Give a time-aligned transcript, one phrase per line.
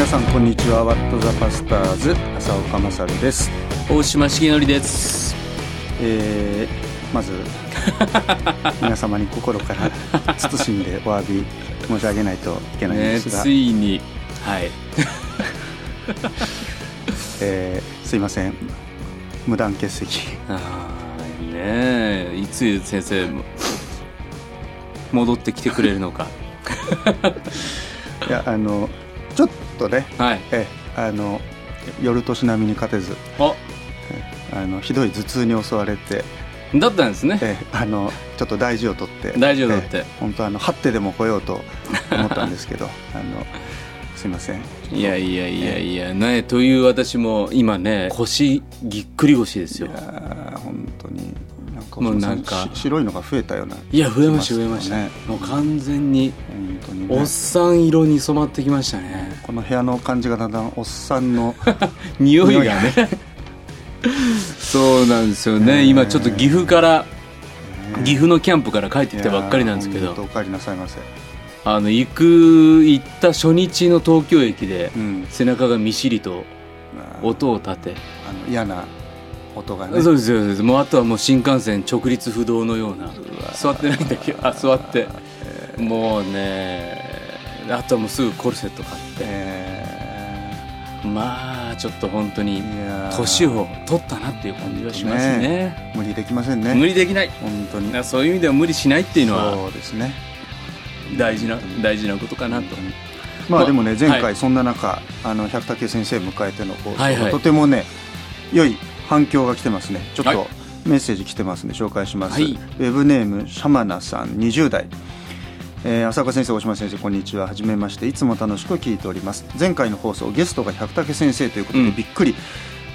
[0.00, 0.82] 皆さんこんにちは。
[0.82, 3.50] ワットザパスターズ浅岡勝です、
[3.86, 5.36] 大島重則です。
[6.00, 7.32] えー、まず
[8.80, 9.90] 皆様に心から
[10.38, 11.44] 謹んでお詫び
[11.86, 14.00] 申し上げないといけないんでねすが、ついに。
[14.42, 14.70] はい。
[17.42, 18.54] えーすいません。
[19.46, 20.20] 無断欠席。
[20.48, 21.58] あーね
[22.32, 22.38] え。
[22.42, 23.42] いつ先生も
[25.12, 26.26] 戻ってきてくれるのか。
[28.26, 28.88] いやあの
[29.34, 29.48] ちょっ
[29.78, 30.40] とねはい。
[30.52, 30.66] え
[30.96, 31.40] あの
[32.02, 33.54] 夜年並みに勝てずあ。
[34.52, 36.24] あのひどい頭痛に襲われて
[36.74, 37.38] だったんですね。
[37.42, 39.98] えあのちょっと大事を取って大事を取って。
[39.98, 41.60] え本当あの張ってでも来ようと
[42.10, 42.88] 思ったんですけどあ
[43.18, 43.46] の
[44.16, 44.60] すいません。
[44.92, 49.88] いやいやいやいやねという私も今ね腰ぎっくり腰ですよ。
[49.88, 51.34] いやー本当に
[51.74, 54.96] なんかもうなんかし白いのが増えたようないや増えました増えました。
[54.96, 56.32] ねもう完全に
[57.08, 61.56] おっさん色に染まってきましたねこの部屋の感じがだんだんおっさんの
[62.20, 63.08] 匂いがね。
[64.60, 65.78] そうなんですよね。
[65.78, 67.04] ね今ちょっと岐阜から
[68.04, 70.12] 岐阜のキャンプから帰ってきたばっかりなんですけど。
[70.12, 71.00] お帰りなさいませ。
[71.64, 75.26] あの行く行った初日の東京駅でうん。
[75.28, 76.44] 背中がみしりと
[76.96, 77.94] まあ音を立て、
[78.28, 78.84] あの嫌な
[79.56, 80.00] 音がね。
[80.00, 80.62] そうですそうです。
[80.62, 83.10] もうあとはもう新幹線直立不動のような。
[83.52, 85.08] 座ってないんだけどあ座って。
[85.76, 86.99] もうね
[87.70, 89.18] あとはもうすぐコルセット買って。
[89.20, 89.70] え
[91.04, 92.62] まあちょっと本当に
[93.16, 95.92] 年を取ったなっていう感じがしますね。
[95.94, 96.74] 無理できませんね。
[96.74, 97.30] 無理できない。
[97.40, 98.04] 本当に。
[98.04, 100.12] そういう意味では無理しないっていうのはそうですね。
[101.18, 102.76] 大事な大事なことかなと。
[103.48, 107.30] まあまあでもね前は回そんな中、あの百武先生迎えての放送、はいはい。
[107.32, 107.84] とてもね
[108.52, 108.76] 良い
[109.08, 110.00] 反響が来てますね。
[110.14, 110.36] ちょっはい。
[110.36, 110.46] と
[110.86, 112.52] メッセージ来てますんで紹介します、はい。
[112.52, 114.86] ウェブネームシャマナさん20代
[115.84, 117.46] えー浅岡先生大島先生こんにちは。
[117.46, 118.06] はじめまして。
[118.06, 119.46] いつも楽しく聞いております。
[119.58, 121.96] 前回の放送ゲストが百武先生ということで、うん。
[121.96, 122.34] びっくり。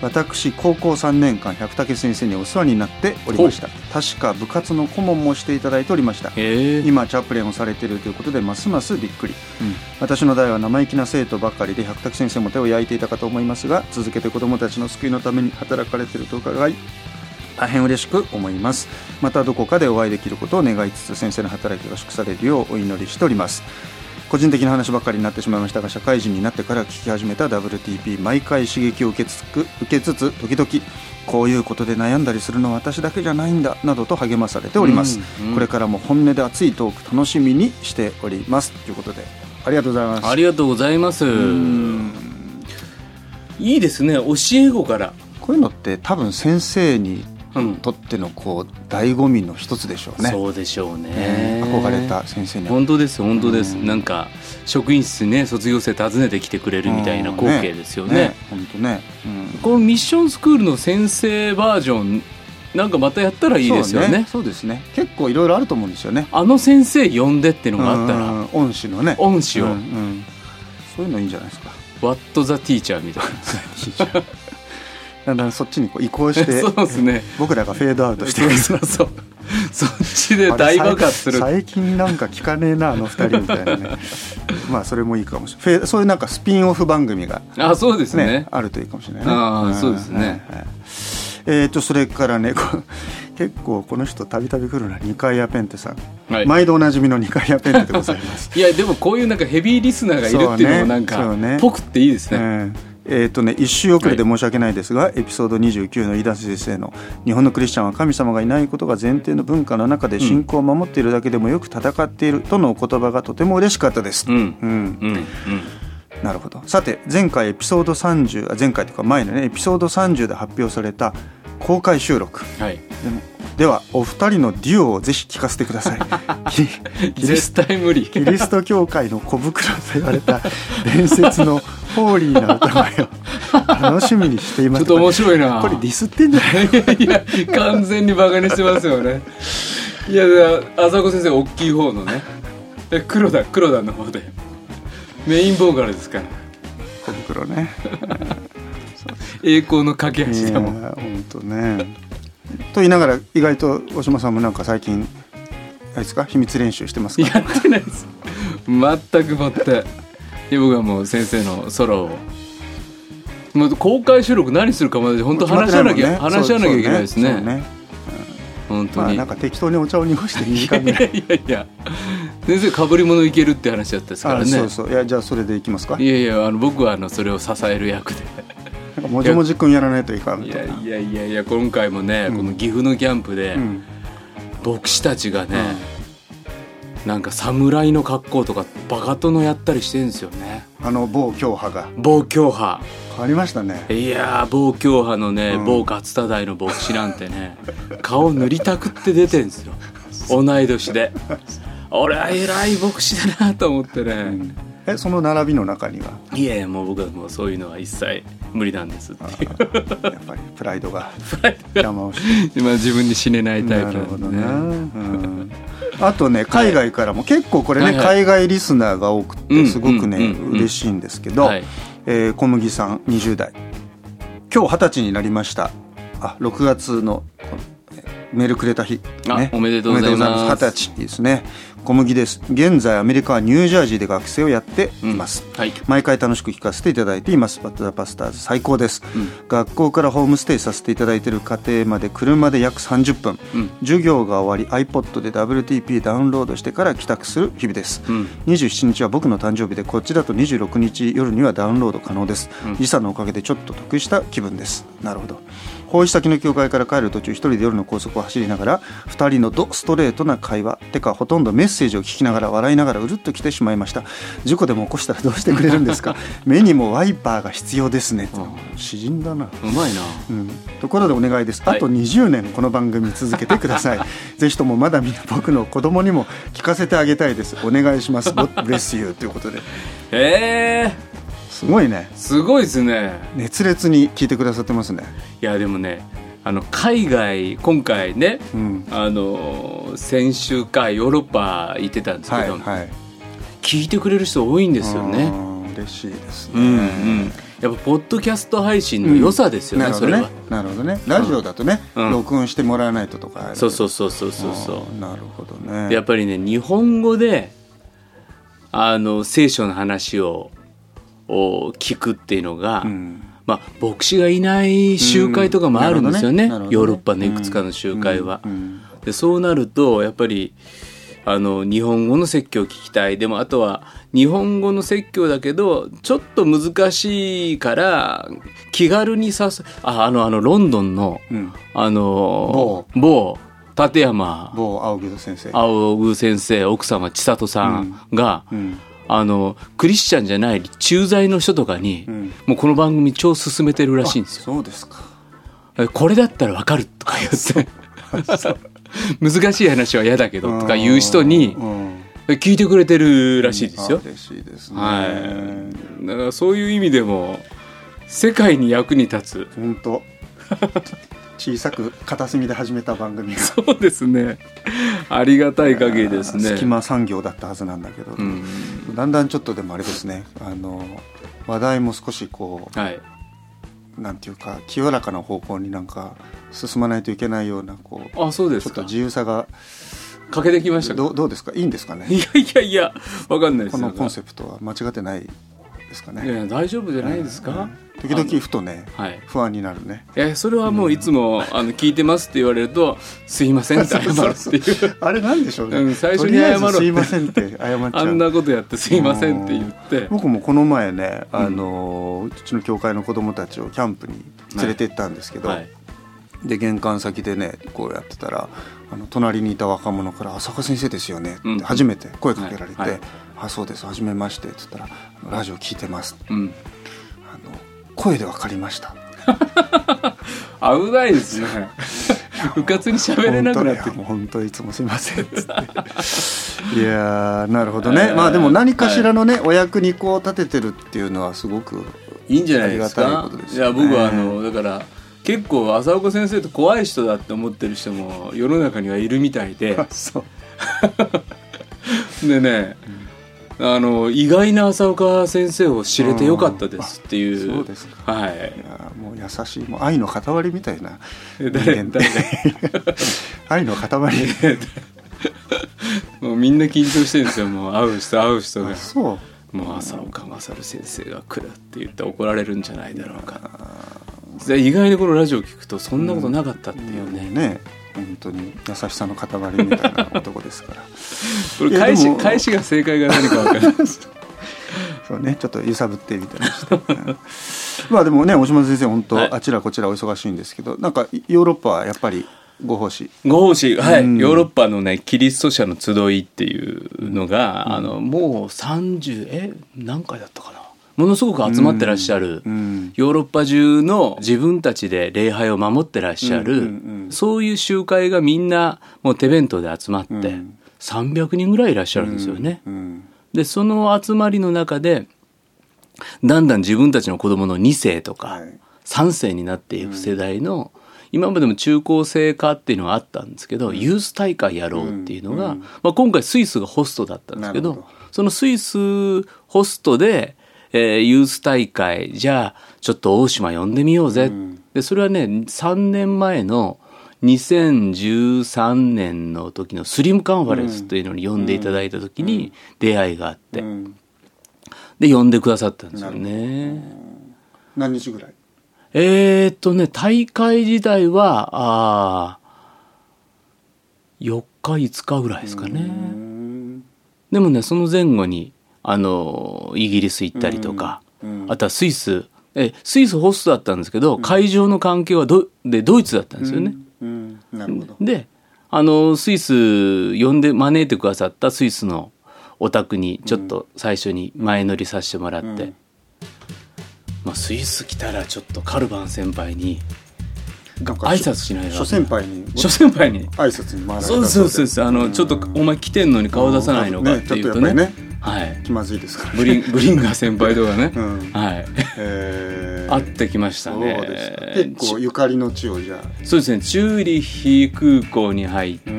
[0.02, 3.70] 私高校3年間百武先生にお世話になっておりました。
[3.92, 6.30] 確か部活の顧問もしていただいておりました。
[6.86, 9.34] 今チャプレンをされているということでますますびっくり。
[9.62, 9.74] うん。
[10.00, 16.76] 私の代は生意気な生徒ばかりで百武先生も手を焼いていたかと思いますが続けて子どもたちの救いのために働かれていると伺い
[17.58, 18.88] 大変嬉しく思います。
[19.22, 23.64] またどこかでお会いできることを願いつつ先生の働きが祝されるようお祈りしております。
[24.30, 30.86] 個人的な話ばかりになってしまいましたが社会人になってから聞き始めた WTP 毎回刺激を受けつく受けつつ時々
[31.26, 35.54] こういうことで悩んだりするのは私だけじゃないんだなどと励まされております、うんうん。
[35.54, 38.72] これからも本音で熱いトーク楽しみにしております。
[38.72, 39.24] ということで
[39.64, 40.28] ありがとうございます。
[40.28, 41.26] ありがとうございます。
[41.26, 42.12] うん。
[43.60, 44.16] いいですね。
[44.16, 45.14] 教え子から。
[45.40, 47.24] こういうのって多分先生に
[47.56, 47.76] うん。
[47.78, 50.30] とってのこう醍醐味の一つでしょうね。
[50.30, 51.10] そうでしょうね。
[51.10, 51.64] ね。
[51.64, 52.72] 憧れた先生には。
[52.72, 53.78] 本当です本当です。
[53.78, 53.86] うん。
[53.86, 54.28] なんか
[54.66, 58.36] 職員室ね卒業生訪ねてきてくれるみたいな光景ですよね。
[58.50, 59.02] 本当ね。
[59.26, 59.60] うん。
[59.62, 62.22] このミッションスクールの先生バージョン
[62.74, 64.18] なんかまたやったらいいですよね。
[64.18, 64.82] そうそうですね。
[64.96, 66.28] 結構いろいろあると思うんですよね。
[66.32, 68.32] あの先生呼んでっていうのがあったら。
[68.32, 68.50] うん。
[68.54, 69.16] 恩師のね。
[69.18, 69.66] 恩師を。
[69.66, 70.26] うんうん。
[70.96, 73.24] そういうのいいんじゃないですか「What the teacher」みたい
[74.14, 74.24] な
[75.26, 77.24] だんだんそっちにこう移行して そうですね。
[77.38, 78.86] 僕らがフェードアウトしてそうそう。
[78.86, 79.10] そう。
[79.72, 81.40] そっちで大爆発する。
[81.40, 83.90] 最最近なんか聞かねえなあの二人みたいなね。
[84.72, 85.88] まあそれもいいかもしれない。
[85.88, 88.26] そういうなんかスピンオフ番組があそうですね。
[88.26, 89.32] ねあるといいかもしれないね。
[89.32, 90.20] あーんそうですね。
[90.20, 90.40] はいはい。
[91.48, 92.62] えー、とそれからねこ
[93.38, 96.46] 結構この人たびたび来るな二階屋ペンテさん、はい。
[96.48, 98.50] 毎度おなじみの二階屋ペンテでございます。
[98.58, 102.38] いやでもこういうなんかヘビーリスナーがいるっていうのもなんかそうねぽくっていいですね。
[102.42, 106.94] えーえーとね、一周遅れで申し訳ないですが、エピソード29の飯田先生の
[107.26, 114.26] 「日本のクリスチャンは神様がいないことが前提の文化の中で信仰を守っているだけでもよく戦っている」とのお言葉がとても嬉しかったです。
[114.28, 114.36] うん。
[114.62, 114.98] うん。
[115.02, 115.10] うん。
[115.10, 115.26] うん。
[116.24, 116.64] なるほど。
[116.66, 121.14] さて前回エピソード30あ前回というか前のねエピソード30で発表された
[121.60, 122.44] 公開収録。
[122.60, 122.80] はい。
[123.04, 123.22] でも
[123.58, 126.00] ではお二人のデュオをぜひ聞かせてください。
[126.52, 126.68] キ
[127.14, 128.08] キリス絶対無理。
[128.08, 130.42] キリスト教会の小袋と言われた
[130.94, 131.62] 伝説の
[131.96, 133.08] ホーリーな歌声を
[133.82, 134.86] 楽しみにしています。
[134.86, 135.62] ちょっと面白いな。
[135.62, 136.98] これディスってんじゃない？
[137.00, 137.24] いや
[137.56, 139.22] 完全にバカにしてますよね。
[140.10, 140.26] いや
[140.78, 142.22] 浅子先生大きい方のね。
[142.90, 144.22] で黒田黒田の方で。
[145.26, 146.24] メインボーカルですから。
[147.06, 147.74] 小袋ね
[149.46, 150.82] 栄光の架け橋だもん。
[150.82, 151.86] 本当ね。
[152.74, 155.08] と言いながら意外と大島さんもなんか最近
[155.94, 156.26] あれですか？
[156.26, 157.40] 秘密練習してますか？
[157.40, 158.08] やってないです。
[158.68, 159.84] 全くもって。
[160.50, 162.10] で僕はもう先生のソロを。
[163.54, 167.24] もう公開収録何するかまで本当話し合わなきゃ、話し合わなきゃいけないですね。
[167.24, 167.64] そうそうね。
[168.68, 171.68] 本当に、まあなんか適当にお茶を濁して2時間ぐらいいやいや。
[172.46, 174.46] 先生かぶり物いけるって話だったですからね。
[174.46, 174.90] そうそう。
[174.90, 175.98] いやじゃあそれでいきますか？
[176.00, 178.22] いやいやあの僕はあのそれを支える役で
[179.10, 183.84] もじもじくんやらないといかんみいやいやいやいや今回もね、この岐阜のキャンプで、うん。
[184.66, 185.76] 牧師たちがね、
[187.06, 190.66] なんか侍の格好とかバカ殿やったりしてるんですよね。
[190.82, 191.88] あの某教派が。
[191.98, 192.82] 暴教派。
[193.12, 193.86] 変わりましたね。
[193.90, 195.66] いやー暴教派のね、うん。
[195.66, 197.58] 某勝田大の牧師なんてね
[198.02, 199.74] 顔塗りたくって出てんですよ。
[200.30, 201.12] 同い年で。
[201.92, 204.38] 俺は偉い牧師だなと思ってね、
[204.88, 206.08] えその並びの中には？
[206.34, 208.24] いやいやもう僕はもうそういうのは一切
[208.56, 209.50] 無理なんですっていう。
[210.04, 211.12] やっぱりプライドが。
[211.74, 212.60] 邪魔をして。
[212.60, 215.52] 今自分に死ねないタイなプなねうん。
[216.00, 220.18] あとね海外からも結構これね、海外リスナーが多くうんてすごくね、
[220.52, 221.64] 嬉しいんですけど、はい。
[222.06, 223.52] えー小麦さん20代。
[224.54, 225.72] 今日二十歳になりました。
[226.22, 227.24] あ6月の
[228.32, 230.18] メールくれた日、あおめでとうございます。
[230.18, 230.66] おめでとうございます。
[230.66, 231.44] 二十歳ですね
[231.86, 232.42] 小麦です。
[232.52, 235.74] 現在アメリカはニュージャージーで学生をやっています、はい。
[235.88, 237.62] 毎回楽しく聞かせていただいています。
[237.64, 239.30] バッターパスターズ最高です、うん。
[239.48, 243.70] 学校からホームステイさせていただいている家庭まで車で約30分、うん。
[243.82, 248.28] 授業が終わり iPod で WTP ダウンロードしてから帰宅する日々です、うん。
[248.48, 252.76] 27日は僕の誕生日でこっちだと26日夜にはダウンロード可能です、うん。
[252.78, 254.86] 時差のおかげでちょっと得した気分です。
[255.04, 255.40] なるほど
[255.96, 264.04] 奉仕先の教会から帰る途中一人で夜の高速を走りながら2人のドストレートな会話てかほとんどメッセージを聞きながら笑いながらうるっと来てしまいました。
[264.44, 266.18] 事故でも起こしたらどうしてくれるんですか？
[266.46, 268.30] 目にもワイパーが必要ですね。
[268.76, 269.46] 詩人だな。
[269.46, 270.02] うまいな。
[270.30, 270.50] うん、
[270.82, 271.78] ところでお願いです、はい。
[271.78, 274.00] あと20年この番組続けてください。
[274.38, 277.56] ぜひともまだ見ぬ僕の子供にも聞かせてあげたいです。
[277.64, 278.32] お願いします。
[278.32, 279.62] God bless you ということで。
[280.12, 282.10] えー、すごいね。
[282.16, 283.14] すごいですね。
[283.38, 285.04] 熱烈に聞いてくださってますね
[285.46, 286.04] いやでもね
[286.44, 288.88] あの海外今回ねうん。
[288.90, 292.90] あの先週かヨーロッパ行ってたんですけど、はいはい。
[293.62, 295.30] 聞いてくれる人多いんですようね。
[295.30, 296.72] ん嬉しいですね、うんう
[297.26, 297.32] ん、
[297.62, 300.14] やっぱポッドキャスト配信の良さですよね、なるほどね。
[300.14, 300.32] それは。
[300.50, 301.00] なるほどね。
[301.06, 302.12] ラジオだとね、うん。
[302.12, 304.96] 録音してもらわないととかそうそうそうそうそうそう。
[304.96, 305.90] んなるほどね。
[305.92, 305.94] う。
[305.94, 307.52] やっぱりね日本語で
[308.72, 310.50] あの聖書の話を
[311.28, 316.76] を聞くっていうのが、うんまあ牧師がいない集会とかもあるんですよね,、うんなるほどね。
[316.76, 318.42] ヨーロッパのいくつかの集会は。
[318.44, 320.56] うんうんでそうなるとやっぱり
[321.26, 323.18] あの日本語の説教を聞きたい。
[323.18, 323.84] でもあとは
[324.14, 328.28] 日本語の説教だけどちょっと難しいから
[328.72, 331.54] 気軽にさすああのあのロンドンのうん。
[331.74, 333.38] あの某。
[333.78, 334.54] 立山。
[334.56, 335.50] 某青木戸先生。
[335.54, 344.44] 青宮先生奥様千里さんが、うんあのクリスチャンじゃない駐在の人とかに、うんもうこの番組超勧めてるらしいんですよ。
[344.44, 345.04] そうですか
[345.78, 347.68] えこれだったらわかるとか言って
[349.20, 354.08] 難しい話は嫌だけどとか言う人にうん聞いてくれてるらしいですよあ。
[354.08, 355.08] 嬉しいですねは
[356.02, 356.06] い。
[356.06, 357.40] だからそういう意味でも
[358.08, 359.48] 世界に役に立つ。
[359.56, 360.02] 本当
[361.46, 364.40] 小さく片隅で始めた番組がそうですね。
[365.10, 366.44] ありがたい限りですね。
[366.44, 368.44] 隙間産業だったはずなんだけど、うん。
[368.96, 370.84] だんだんちょっとでもあれですねあの
[371.46, 373.00] 話題も少しこはい。
[373.98, 376.16] うなんていうか清らかな方向になんか
[376.52, 378.76] 進まないといけないようなこうあ、そうですか。
[378.76, 379.48] ちょっと自由さが
[380.32, 380.98] かけてきましたか？
[380.98, 381.52] どうどうですか？
[381.54, 382.08] いいんですかね？
[382.10, 382.94] いやいやいや、
[383.30, 383.80] わかんないですよ。
[383.80, 385.30] このコンセプトは間違ってないで
[385.94, 386.26] すかね？
[386.26, 387.70] いや大丈夫じゃないですか？
[388.02, 389.20] 時々ふとねはい。
[389.26, 390.06] 不安になるね。
[390.16, 394.98] えそれはもういつも、あの聞いてますって言われるとすいませんって謝るっていう。
[395.02, 397.90] あれなんでしょうね、うん最初に謝ろうずすいませんって謝っちゃう。
[397.94, 400.08] あんなことやってすいませんって言って。
[400.10, 404.24] 僕もこの前ね、あのうちの教会の子供たちをキャンプに
[404.56, 405.70] 連れて行ったんですけど、はい。
[406.44, 408.48] で玄関先でねこうやってたら
[408.92, 411.56] あの隣にいた若者から「浅香先生ですよね」うん。
[411.56, 412.92] って初めて声かけられて「はい。
[412.92, 413.00] はい
[413.38, 413.86] あそうです。
[413.86, 416.38] 初めまして」って言ったらあの「ラジオ聞いてます」うん。
[416.38, 416.54] あの
[417.96, 418.96] 声で分かりました。
[420.62, 421.70] 危ないですね。
[422.56, 423.90] うかつに喋れなくなって。
[423.90, 425.28] 本当いつもすいませんい
[426.82, 431.84] やーなるほどね、まあでも何かしらのね、お役にこう立ててるっていうのはすごく
[432.28, 433.30] いいんじゃないですか。
[433.32, 434.86] たいや僕はあのだから
[435.24, 439.78] 結構浅岡先生と怖い人だって思ってる人も世の中にはいるみたいで。
[442.24, 442.78] でね
[443.60, 447.56] あの意外な浅岡先生を知れてよかったですっていう。
[447.56, 448.14] そうですか。
[448.14, 448.34] はい。
[448.34, 451.00] いやもう優しいもう愛の塊みたいな
[451.40, 452.06] 人間誰？
[453.48, 453.90] 愛の塊。
[456.20, 457.48] もうみんな緊張してるんですよ。
[457.48, 458.72] もう会う人会う人が。
[458.72, 459.20] あそ
[459.54, 459.56] う。
[459.56, 463.40] もう浅岡勝先生が来るって言って怒られるんじゃないだろうか。
[464.48, 467.62] で意外にこのラジオを聞くとそんなことなかったっていうね,、ね
[467.96, 469.28] 本当に優しさの塊
[469.66, 470.82] みたいな男ですから。
[471.58, 473.74] これ返し返しが正解が何か分からない。
[475.08, 477.16] そうねちょっと揺さぶってみたいな
[477.92, 479.30] まあでもね大島先生本当、はい。
[479.34, 482.26] あちらこちらお忙しいんですけどなんかヨーロッパはやっぱり
[482.66, 483.10] ご奉仕。
[483.26, 484.18] ご奉仕はい、うん。
[484.18, 490.55] ヨーロッパのねキリスト者の集いっていうのが、あのもう30え何回だったかな？
[490.96, 500.58] ものすごく集まってらっしゃる、うんヨーロッパ中の自分たちで礼拝を守ってらっしゃる、そういう集会がみんなもう手弁当で集まって、うん。
[500.80, 502.62] 300人ぐらいいらっしゃるんですよね。
[502.66, 505.10] うんでその集まりの中で
[506.24, 508.60] だんだん自分たちの子供の2世とかはい。
[508.86, 510.72] 3世になっていく世代の、
[511.12, 517.86] 今までも中高生化っていうのがあったんですけど、ユース大会やろうっていうのが、うんまあ、今回スイスがホストだったんですけど。
[518.12, 520.38] そのスイスホストで、
[520.78, 524.62] えーユース大会じゃあちょっと大島呼んでみようぜ、うん。
[524.74, 526.80] でそれはね3年前の
[527.24, 533.96] 2013年の時のスリムカンファレンスというのに呼んでいただいた時に出会いがあって、うん。
[535.00, 536.84] で呼んでくださったんですよね。
[537.78, 538.34] 何日ぐらい？
[538.94, 545.82] えー、っとね大会自体はあー4日5日ぐらいですかね。
[545.82, 546.84] うん。
[547.32, 548.52] でもねその前後に
[548.88, 551.46] あのイギリス行ったりとか、うん。
[551.50, 552.26] あとはスイス。
[552.58, 556.74] えスイスホストだったんですけど、会場の関係はドでドイツだったんですよね。
[557.02, 557.40] うん。
[557.52, 557.98] なるほど。
[558.00, 558.28] で
[558.70, 562.12] あのスイス呼んで招いてくださったスイスの
[562.60, 565.76] お宅にちょっと最初に前乗りさせてもらって、うん。
[567.26, 569.80] まあ、スイス来たらちょっとカルバン先輩に
[570.80, 572.46] 挨拶しないと諸先輩に？
[572.56, 573.28] 諸先輩に。
[573.32, 577.74] 挨拶に回られたそうそうそうそうあのちょっとお前来てんのに顔出さないのかっていうとね。
[577.74, 578.62] ねはい。
[578.64, 579.38] 気まずいですからね。
[579.38, 581.20] ブリンブリンガー先輩とかね、うん。
[581.32, 581.66] はい。
[581.98, 582.92] えー。
[582.92, 583.98] 会ってきましたね。
[584.56, 586.26] 結構ゆかりの地をじゃあ。
[586.26, 586.62] そうですね。
[586.62, 588.92] チューリッヒ空港に入って、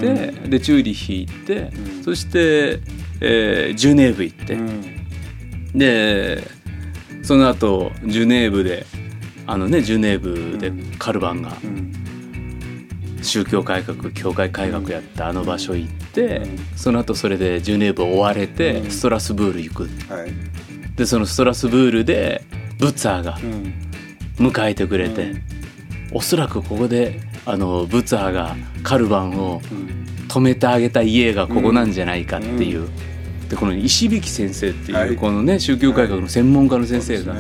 [0.47, 2.04] うでチューリッヒ行って、うん。
[2.04, 2.80] そして、
[3.21, 4.97] えージュネーブ行って、うん。
[5.78, 6.42] で
[7.23, 8.87] その後ジュネーブで
[9.47, 11.92] あのねジュネーブでカルバンがうん
[13.26, 18.90] 宗教改革教会改革やったあの場所行って、うんその後それでジュネーブ追われて、うん。
[18.90, 19.83] ストラスブール行く。
[20.09, 20.30] はい。
[20.97, 22.42] でそのストラスブールで
[22.78, 23.38] ブッツァーが
[24.38, 24.47] うん。
[24.47, 25.42] 迎えてくれて、うん。
[26.12, 30.06] おそらくここであのブッツァーがカルバンをうん。
[30.28, 32.88] 止めてあげた家がここなんじゃないかっていう、
[33.49, 35.16] でこの石引先生っていう、はい。
[35.16, 37.35] このね宗教改革の専門家の先生が、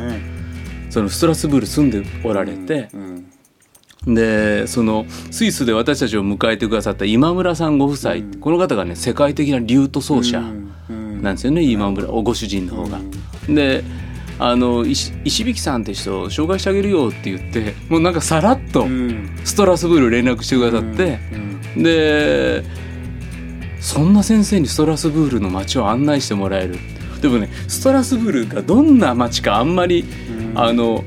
[0.88, 3.26] そのストラスブール住んでおられて、うん
[4.06, 8.40] でそのスイスで私たちを迎えてくださった今村さんご夫妻、うん。
[8.40, 13.00] この方がね世界的なリュート奏者うんなんですよね、今村おご主人の方が。
[13.48, 13.82] で
[14.38, 19.30] あの石石引さんって人を紹介してあげるよって言ってもうなんかさらっとうん。
[19.44, 22.62] ストラスブール連絡してくださって、うんで
[23.80, 26.76] そんな先生にストラスブールの街を案内してもらえる。
[27.20, 30.58] でもねストラスブールがどんな街かあんまり、うん。
[30.58, 31.04] あの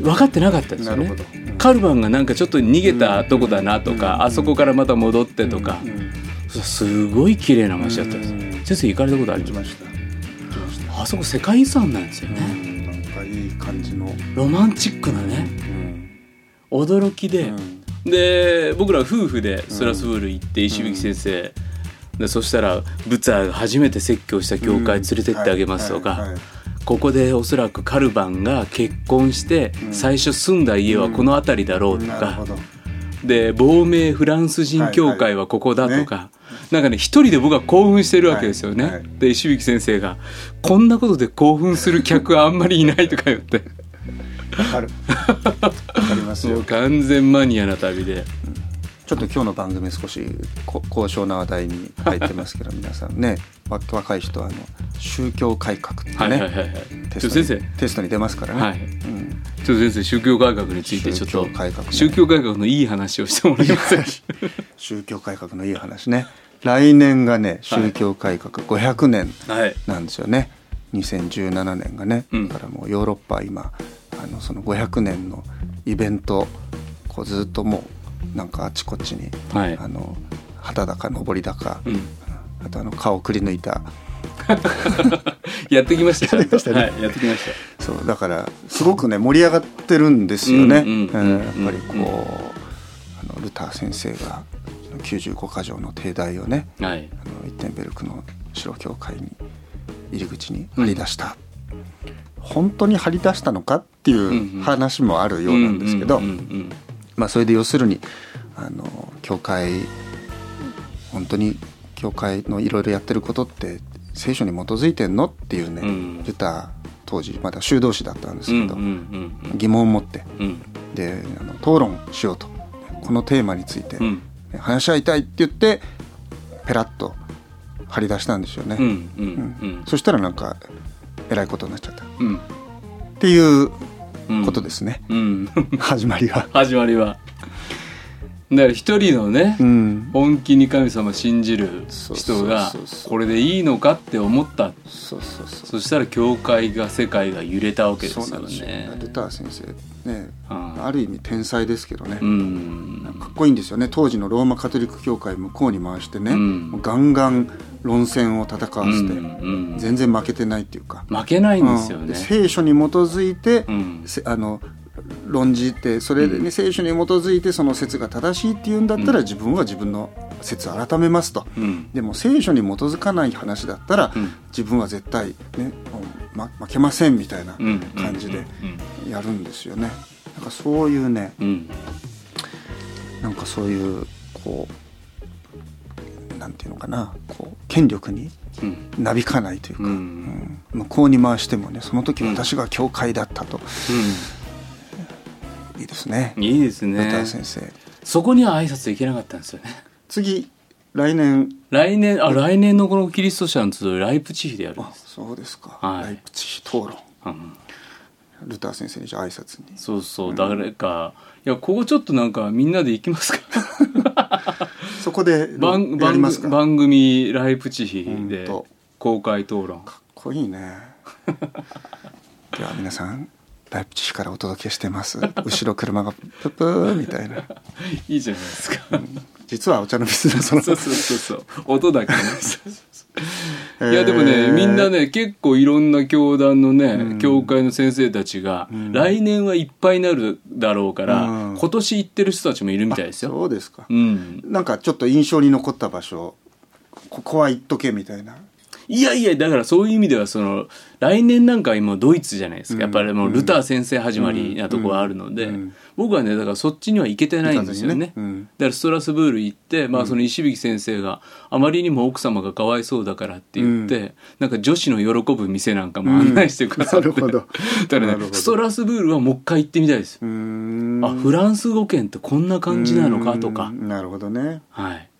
[0.00, 1.04] 分かってなかったですよね。
[1.04, 1.24] なるほど。
[1.34, 4.22] うんカルバンがなんかちょっと逃げたとこだなとか、うん。
[4.22, 6.10] あそこからまた戻ってとか、うん。
[6.48, 8.64] すごい綺麗な街だったんです、うん。
[8.64, 11.02] 先生行かれたことありました？
[11.02, 12.86] あそこ世界遺産なんですよね、うん。
[12.86, 14.10] なんかいい感じの。
[14.34, 15.46] ロマンチックなね。
[16.70, 16.80] うん。
[16.80, 18.10] 驚きで、うん。
[18.10, 21.52] で僕ら夫婦でストラスブール行って石引先生、
[22.16, 26.34] でそしたらブツァーが初めて説教した教会連れてってあげますとか、
[26.84, 29.92] ここでおそらくカルバンが結婚してうん。
[29.92, 32.44] 最初住んだ家はこの辺りだろうとか。
[33.24, 36.30] で亡命フランス人教会はここだとか、
[36.70, 39.02] なんかね一人で僕は興奮してるわけですよね。
[39.18, 40.16] で石引先生が
[40.62, 43.62] 「こんなことで興奮する客はあんまりいない」とか言って。
[44.56, 44.88] わかる。
[45.06, 46.62] わかりますよ。
[46.62, 48.24] 完全マニアな旅で。
[49.10, 50.24] ちょっと今日の番組少し
[50.64, 53.38] こ高尚な話題に入ってますけど皆さんね
[53.68, 54.54] わ若い人はあの
[55.00, 56.68] 宗教改革ってね、はいはいはいはい。
[57.10, 58.78] テストテストに出ますからね、はい。
[58.78, 59.42] うん。
[59.64, 61.44] ちょっと先生宗教改革についてちょっと
[61.90, 64.04] 宗教改革のいい話をしてもらえません
[64.78, 66.28] 宗教改革のいい話ね。
[66.62, 69.74] 来年がね宗教改革500年はい。
[69.88, 70.52] なんですよね、
[70.94, 72.48] 2017年がね、うん。
[72.48, 73.72] だからもうヨーロッパは今
[74.22, 75.42] あのその500年の
[75.84, 76.46] イベント
[77.08, 77.99] こうずっともう
[78.34, 79.76] なんかあちこちに、はい。
[79.78, 80.16] あの
[80.60, 82.00] 旗高上り高、うん。
[82.64, 83.82] あとあの顔をくり抜いた。
[85.70, 86.56] やってきましたちゃんと。
[86.56, 86.76] やってきましたね。
[86.76, 87.40] はいやってきまし
[87.78, 87.84] た。
[87.84, 90.78] そうだからすごくね盛り上がってるんですよね。
[90.78, 91.38] うんうんうんうん。
[91.38, 92.54] やっぱりこ
[93.24, 94.42] う、あのルター先生が
[95.02, 97.08] 95箇条の帝大をねはい。
[97.12, 98.22] あのイッテンベルクの
[98.52, 99.32] 城教会に
[100.12, 101.36] 入り口に張り出した、
[102.40, 106.20] 本当に張り出したのかっていう話もあるようなんですけど、
[107.20, 108.00] まあ、それで要するに
[108.56, 109.82] あの教会
[111.12, 111.56] 本当に
[111.94, 113.80] 教会のいろいろやってることって
[114.14, 116.68] 聖書に基づいてんのっていうね、うん、ルター
[117.04, 118.76] 当時まだ修道士だったんですけど、
[119.56, 120.62] 疑問を持って、うん、
[120.94, 122.48] であの討論しようと。
[123.02, 123.98] このテーマについて、
[124.58, 125.80] 話し合いたいって言って
[126.66, 127.14] ペラッと
[127.88, 128.78] 張り出したんですよね、
[129.86, 130.56] そしたらなんか
[131.30, 132.08] えらいことになっちゃった、っ
[133.18, 133.70] ていう
[134.44, 135.02] ことですね、
[135.78, 136.48] 始まりは。
[136.52, 137.18] 始まりは
[138.50, 142.72] だから一人のね、うん、本気に神様信じる人が
[143.08, 144.72] これでいいのかって思った。
[144.86, 145.66] そうそうそう。
[145.66, 148.90] そしたら教会が世界が揺れたわけですよね。
[149.00, 149.72] ルター先生
[150.04, 153.86] ね、ある意味天才ですけどね、うん、かっこいいんですよね。
[153.88, 157.50] 当時のローマカトリック教会向こうに回してね、うん、ガンガン
[157.82, 161.04] 論戦を戦わせて、うんうん、全然負けてないっていうか。
[161.08, 163.66] 負けないんですよね、聖書に基づいて、
[164.24, 164.60] あの
[165.30, 170.10] 論じてそれでね、うん、聖書に基づいてその説が正しいっていうんだったら、自分は自分の
[170.42, 174.12] 説を改めますと、うん、でも聖書に基づかない話だったら、
[174.48, 175.72] 自分は絶対ね、
[176.34, 177.54] ま、負けませんみたいな
[177.96, 178.44] 感じで
[179.08, 179.90] やるんですよね。
[180.36, 181.68] なんかそういうね、うん、
[183.22, 188.30] なんかそういうこうなんていうのかなこう権力に
[188.98, 193.60] なびかないというか、うん、向こうに回してもねその時私が教会だったと。
[195.80, 196.34] いいですね。
[196.36, 197.24] いいですね。
[197.24, 197.72] 先生。
[198.04, 199.70] そこには挨拶いけなかったんですよね。
[200.08, 200.50] 次
[200.92, 201.48] 来年。
[201.70, 205.14] 来年あ来年のこのキリスト者の集いライプチヒでやるんです。
[205.14, 206.96] そうですか、はい、ライプチヒ討論、
[207.26, 207.56] うん、
[208.46, 209.78] ルター先生にじゃ挨拶に。
[209.78, 211.14] そうそう、うん、誰か。
[211.46, 214.68] いやここちょっとなんかみんなで行きますか？
[215.02, 218.50] そこで番番番組ライプチヒで
[218.98, 219.80] 公開討論。
[219.84, 220.76] かっこいいね。
[222.58, 223.28] では皆さん
[223.70, 225.18] ライプチヒからお届けしてます。
[225.44, 227.36] 後ろ車がププーみたいな。
[228.08, 231.44] いいじゃないですか、うん、実はお茶の水のそのそうそうそうそう。
[231.66, 232.18] 音だけね。
[233.80, 243.30] いやでもね、みんなね結構いろんな教団のね、うん、教会の先生たちが、うん、来年はいっぱいになるだろうから、うん、今年行ってる人たちもいるみたいですよ。
[243.30, 246.34] そうですか、うん、なんかちょっと印象に残った場所
[247.08, 248.36] ここは行っとけみたいな
[248.92, 250.66] いやいやだからそういう意味ではその
[250.98, 255.48] 来年なんか今ドイツじゃないですか、やっぱりもうルター先生始まりなとこがあるので、
[255.96, 258.16] 僕はねだからそっちには行けてないんですよね、だか
[258.58, 267.46] らストラスブール行って、まあ、その石引先生があまりにも奥様がかわいそうだからって言って、なんか女子の喜ぶ店なんかも案内してくださって、 だか
[268.00, 270.18] らねストラスブールはもう一回行ってみたいです。
[270.20, 270.26] あ
[271.14, 273.70] フランス語圏ってこんな感じなのかとか。
[273.70, 274.62] なるほどね。
[274.70, 275.10] はい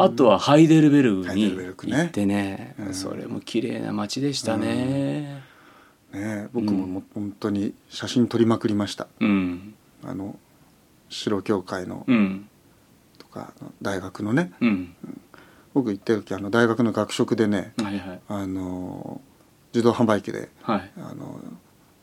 [0.00, 5.42] あとはハイデルベルグに行ってね、ね、それも綺麗な街でしたね。
[6.12, 9.08] ね僕もも本当に写真撮りまくりました。
[9.20, 10.38] うん、あの
[11.08, 12.48] 白教会の、うん、
[13.18, 14.94] とか大学のね、うん、
[15.74, 19.20] 僕行った時あの大学の学食でね、はいはい、あの
[19.74, 21.40] 自動販売機で、はい、あの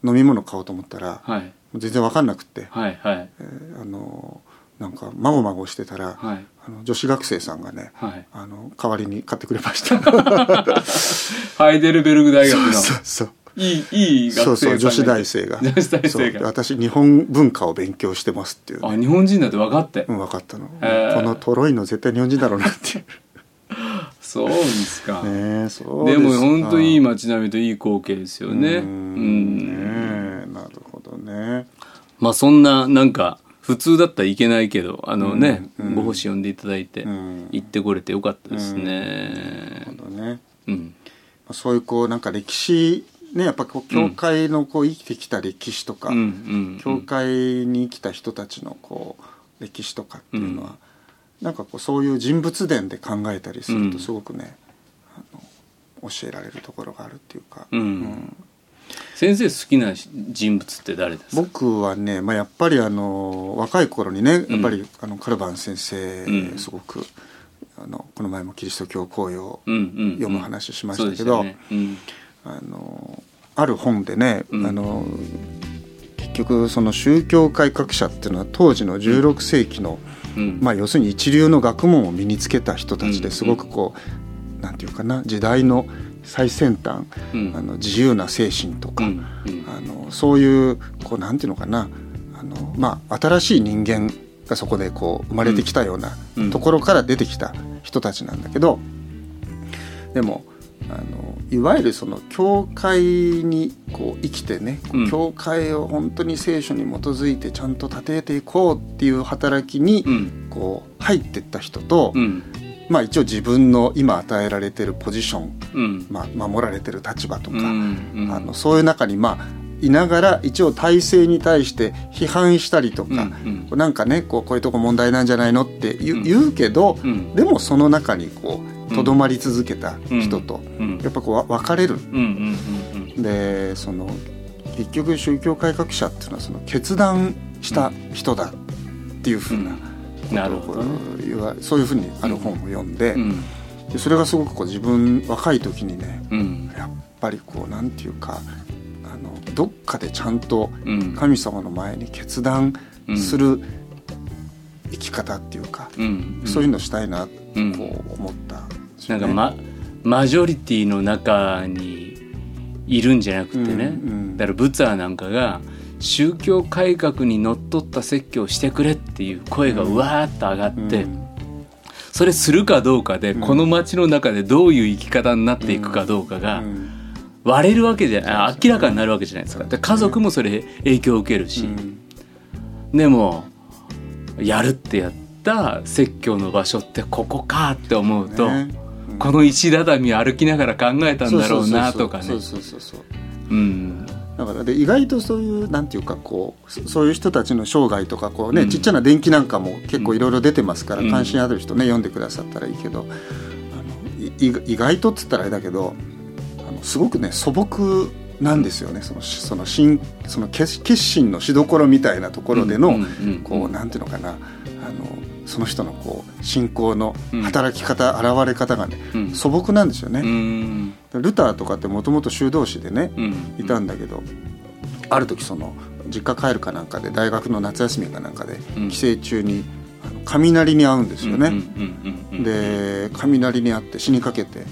[0.04, 3.30] 飲み物買おうと思ったら、はい、全然分かんなくって、はいはい。
[3.40, 4.42] えー、あの
[4.80, 10.00] なんかまごまごしてたら、はい、あの女子学生さんがね、はい、あの代わりに買ってくれました。
[11.58, 12.74] ハイデルベルグ大学の。
[12.74, 15.60] そうそういいいい学生そうそう女子大生が。
[15.62, 16.48] 女子大生が。
[16.48, 20.06] 私日本文化を勉強してますっていう、ね、あ日本人だって分かって。
[20.08, 20.68] うん分かったの。
[20.68, 23.06] このとろいの絶対日本人だろうなっていう。
[24.20, 25.24] そうですか。
[25.24, 28.78] ねそうでも本当いい街並みといい光景ですよね。
[28.78, 29.58] うん。
[29.58, 31.68] ねなるほどね。
[32.20, 39.88] まあそんななんか普通だったらいけないけどあのね、うん、ご星呼んでいただいて、行ってこれてよかったですね。
[41.52, 47.28] そういうこうなんか歴史ねやっぱこう教会のこう生きてきた歴史とか、うん、教会
[47.66, 49.16] に生きた人たちのこ
[49.60, 50.76] う歴史とかっていうのは、
[51.42, 54.56] うん、なんかこうそういう人物伝で考えたりするとすごくね、
[56.04, 57.66] 教えられるところがあるっていうか。
[57.72, 58.36] うん
[59.16, 61.42] 先生好きな人物って誰ですか？
[61.42, 66.26] 僕はね、まあ、やっぱりあの若い頃にねやっぱり、あのカルバン先生、
[66.58, 67.06] すごく
[67.78, 71.46] あのこの前もキリスト教公用を読む話しましたけど、
[72.44, 73.24] あの
[73.56, 75.06] ある本でね、あの
[76.18, 80.00] 結局その宗教改革者っていうのは当時の16世紀の、
[80.60, 83.94] まあ、要するに一流の学問を身につけた人たちですごくこ
[84.60, 85.86] う、なんていうかな時代の
[86.26, 91.88] 最先端、うん、あの自由な精神とか、うんうん、あのそういうこうなんていうのかな。
[92.38, 94.12] あの、まあ、新しい人間
[94.48, 96.18] がそこでこう生まれてきたような
[96.52, 98.80] ところから出てきた人たちなんだけど
[100.14, 100.44] でも
[100.90, 105.10] あのいわゆるその教会にこう生きてね、うん。
[105.10, 110.48] 教会を本当に聖書に基づいてちゃんと立てていこうっていう働きにうん。
[110.50, 112.44] こう入っていった人と、うん
[112.90, 116.08] まあ一応自分の今与えられてるポジション、うん。
[116.10, 118.32] まあ、守られてる立場とか、うんうん。
[118.32, 119.48] あのそういう中にまあ
[119.82, 126.24] いながら一応体制に対して批判したりとか、うんなんかねこうこういうとこ問題なんじゃないのって言う,、うん。
[126.24, 127.36] 言うけど、うん。
[127.36, 131.00] でもその中にこうとどまり続けた人と、うん。
[131.00, 131.96] やっぱこうわ分かれる。
[131.96, 133.22] うんうんうん。
[133.24, 134.10] でその
[134.78, 138.54] 結局宗教改革者っていうのはその決断した人だっ
[139.24, 139.95] ていうふうなうん
[140.32, 140.90] なるほどね。
[141.62, 143.42] そういうふうにある本を読んで,、うん。
[143.92, 146.72] でそれがすごくこう自分若い時にねうん。
[146.78, 148.40] やっぱりこうなんていうか
[149.04, 151.14] あのどっかでちゃんとうん。
[151.14, 152.74] 神様の前に決断
[153.16, 153.62] する
[154.92, 156.42] 生き方っていうか、うん。
[156.46, 158.62] そういうのしたいなと思ったね。
[159.10, 159.54] なんかマ
[160.04, 162.16] マジョリティの中に
[162.88, 163.98] いるんじゃなくてね、
[164.38, 165.60] だからブツァーなんかが
[166.06, 171.26] 宗教改革にのっとった説教をしてくれっていう声がうわーっと上がって、うん。
[172.12, 173.42] それするかどうかで、うん。
[173.42, 176.92] この街の中でどういう生き方になっていくかどうかがうん。
[177.44, 179.64] 割れるわけじゃないあ明らかになるわけじゃないですか。
[179.64, 182.00] で家族もそれ影響を受けるし、うん。
[182.92, 183.46] でも
[184.40, 185.14] やるってやっ
[185.44, 188.50] た説教の場所ってここかって思うと、
[189.20, 192.26] この石畳を歩きながら考えたんだろうなとかね
[194.38, 198.70] だからで意外とそういうなんていうかこうそそういう人たちの生涯とかこうね、うん。
[198.70, 201.12] ちっちゃな伝記なんかも結構いろいろ出てますから、うん。
[201.12, 205.96] 関心ある人ね読んでくださったらいいけどあのい意意外とっつったらあれだけど
[206.68, 208.10] あのすごくね素朴
[208.42, 212.98] なんですよねそのしその心その決決心のしどころみたいなところでの、
[213.46, 214.38] こうなんていうのかなあの
[215.46, 217.42] その人のこう信仰のうん。
[217.44, 219.32] 働き方、現れ方がねうん。
[219.32, 220.22] 素朴なんですよね。
[221.16, 223.56] うんルターとかってもともと修道士でね、うん。
[223.58, 224.22] いたんだけど、
[225.10, 225.74] ある時その
[226.08, 228.90] 実家帰るかなんかで大学の夏休みかなんかでうん。
[228.90, 229.64] 帰省中に
[230.26, 231.48] 雷に遭うんですよね。
[231.48, 231.60] うんうん
[232.32, 232.44] うんうん。
[232.44, 234.64] で雷に遭って死にかけて